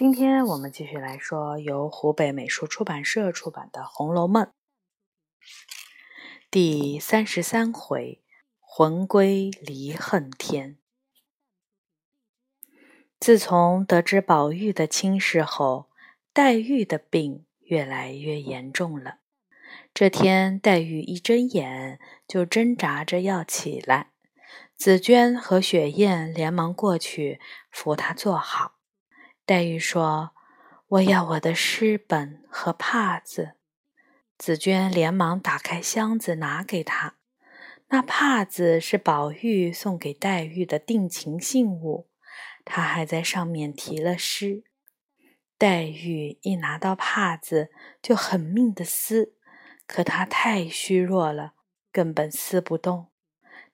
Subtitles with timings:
[0.00, 4.44] 今天我们继续来说由湖北美术出版社出版的《红楼梦》
[6.50, 8.22] 第三十三回
[8.58, 10.78] “魂归离恨天”。
[13.20, 15.90] 自从得知宝玉的亲事后，
[16.32, 19.18] 黛玉的病越来越严重了。
[19.92, 24.12] 这天，黛玉一睁眼就挣扎着要起来，
[24.74, 27.38] 紫娟和雪雁连忙过去
[27.70, 28.79] 扶她坐好。
[29.50, 30.30] 黛玉说
[30.86, 33.54] ：“我要我的诗本和帕子。”
[34.38, 37.16] 紫娟连忙打开箱子拿给她。
[37.88, 42.08] 那帕子是宝玉送给黛玉的定情信物，
[42.64, 44.62] 他还在上面题了诗。
[45.58, 47.70] 黛玉一拿到帕子
[48.00, 49.34] 就狠命的撕，
[49.84, 51.54] 可她太虚弱了，
[51.90, 53.08] 根本撕不动。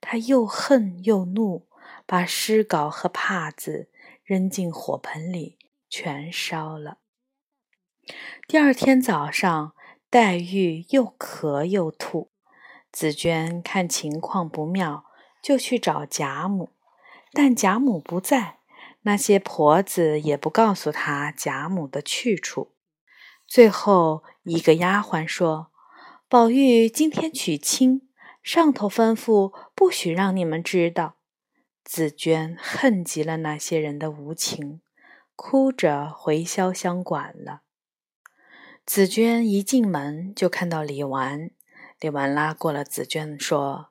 [0.00, 1.68] 她又恨又怒，
[2.06, 3.90] 把诗稿和帕子
[4.24, 5.58] 扔进火盆里。
[5.98, 6.98] 全烧了。
[8.46, 9.72] 第二天早上，
[10.10, 12.30] 黛玉又咳又吐，
[12.92, 15.06] 紫娟看情况不妙，
[15.42, 16.68] 就去找贾母，
[17.32, 18.58] 但贾母不在，
[19.04, 22.74] 那些婆子也不告诉她贾母的去处。
[23.46, 25.72] 最后一个丫鬟说
[26.28, 28.06] ：“宝玉今天娶亲，
[28.42, 31.16] 上头吩咐不许让你们知道。”
[31.82, 34.82] 紫娟恨极了那些人的无情。
[35.36, 37.60] 哭着回潇湘馆了。
[38.84, 41.50] 紫娟一进门就看到李纨，
[42.00, 43.90] 李纨拉过了紫娟，说：“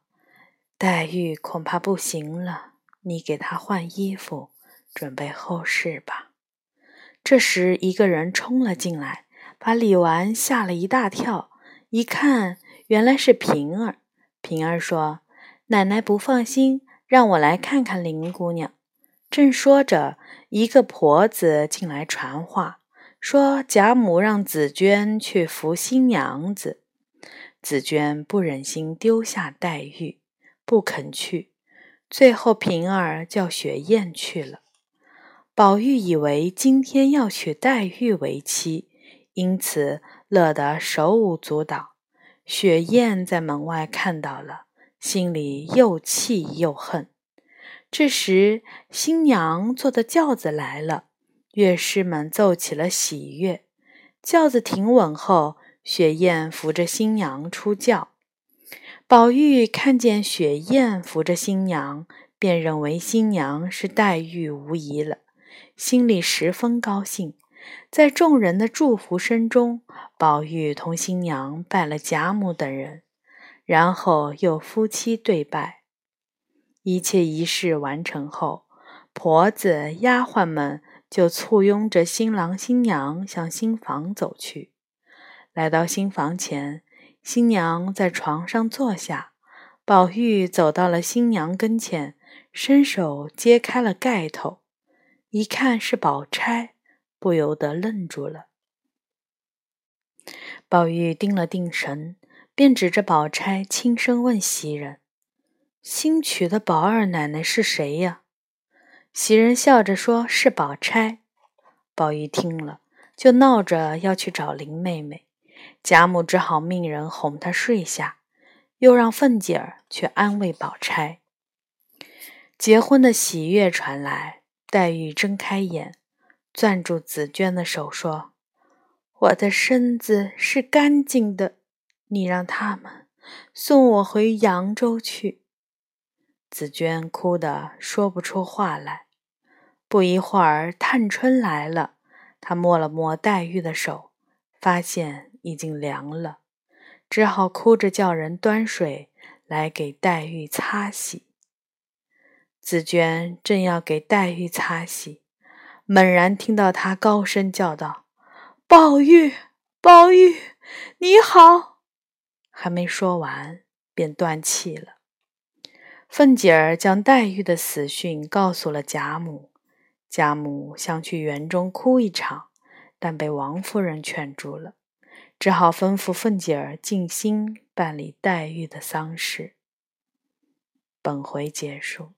[0.77, 4.49] 黛玉恐怕不行了，你给她换衣服，
[4.93, 6.31] 准备后事吧。”
[7.23, 9.25] 这时，一个人冲了进来，
[9.57, 11.51] 把李纨吓了一大跳。
[11.89, 12.57] 一看，
[12.87, 13.97] 原来是平儿。
[14.41, 15.21] 平儿说
[15.67, 18.73] ：“奶奶不放心，让我来看看林姑娘。”
[19.35, 22.79] 正说着，一个婆子进来传话，
[23.19, 26.79] 说贾母让紫娟去扶新娘子。
[27.61, 30.21] 紫娟不忍心丢下黛玉，
[30.63, 31.51] 不肯去。
[32.09, 34.61] 最后平儿叫雪雁去了。
[35.53, 38.87] 宝玉以为今天要娶黛玉为妻，
[39.33, 41.95] 因此乐得手舞足蹈。
[42.45, 44.67] 雪雁在门外看到了，
[44.97, 47.09] 心里又气又恨。
[47.97, 48.61] 这时，
[48.91, 51.05] 新娘坐的轿子来了，
[51.53, 53.61] 乐师们奏起了喜乐。
[54.21, 58.09] 轿子停稳后，雪雁扶着新娘出轿。
[59.07, 62.05] 宝玉看见雪雁扶着新娘，
[62.37, 65.19] 便认为新娘是黛玉无疑了，
[65.77, 67.35] 心里十分高兴。
[67.89, 69.83] 在众人的祝福声中，
[70.17, 73.03] 宝玉同新娘拜了贾母等人，
[73.63, 75.84] 然后又夫妻对拜。
[76.85, 78.65] 一切仪式完成后，
[79.11, 84.71] 婆子、丫鬟们就簇拥着新郎新娘向新房走去。
[85.51, 86.83] 来到新房前，
[87.23, 89.31] 新娘在床上坐下，
[89.83, 92.15] 宝玉走到了新娘跟前，
[92.53, 94.59] 伸手揭开了盖头，
[95.31, 96.75] 一看是宝钗，
[97.17, 98.45] 不由得愣住了。
[100.69, 102.17] 宝玉定了定神，
[102.53, 104.99] 便指着宝钗轻声问袭人。
[105.85, 108.21] 新娶的宝二奶奶是谁呀？
[109.13, 111.19] 袭人笑着说：“是宝钗。”
[111.93, 112.79] 宝玉听了，
[113.15, 115.27] 就闹着要去找林妹妹。
[115.83, 118.17] 贾母只好命人哄她睡下，
[118.79, 121.19] 又让凤姐儿去安慰宝钗。
[122.57, 124.41] 结婚的喜悦传来，
[124.71, 125.93] 黛玉睁开眼，
[126.51, 128.31] 攥住紫娟的手说
[129.19, 131.57] ：“我的身子是干净的，
[132.07, 133.05] 你让他们
[133.53, 135.41] 送我回扬州去。”
[136.55, 139.07] 紫娟哭得说不出话来。
[139.89, 141.95] 不一会儿，探春来了，
[142.39, 144.11] 她摸了摸黛玉的手，
[144.61, 146.37] 发现已经凉了，
[147.09, 149.09] 只好哭着叫人端水
[149.45, 151.25] 来给黛玉擦洗。
[152.61, 155.21] 紫娟正要给黛玉擦洗，
[155.83, 158.05] 猛然听到她高声叫道
[158.65, 159.33] ：“宝玉，
[159.81, 160.37] 宝玉，
[160.99, 161.81] 你好！”
[162.49, 163.59] 还没说完，
[163.93, 164.94] 便断气了。
[166.07, 169.49] 凤姐儿将黛玉的死讯告诉了贾母，
[170.09, 172.47] 贾母想去园中哭一场，
[172.97, 174.73] 但被王夫人劝住了，
[175.37, 179.53] 只好吩咐凤姐儿静心办理黛玉的丧事。
[181.01, 182.14] 本回结束。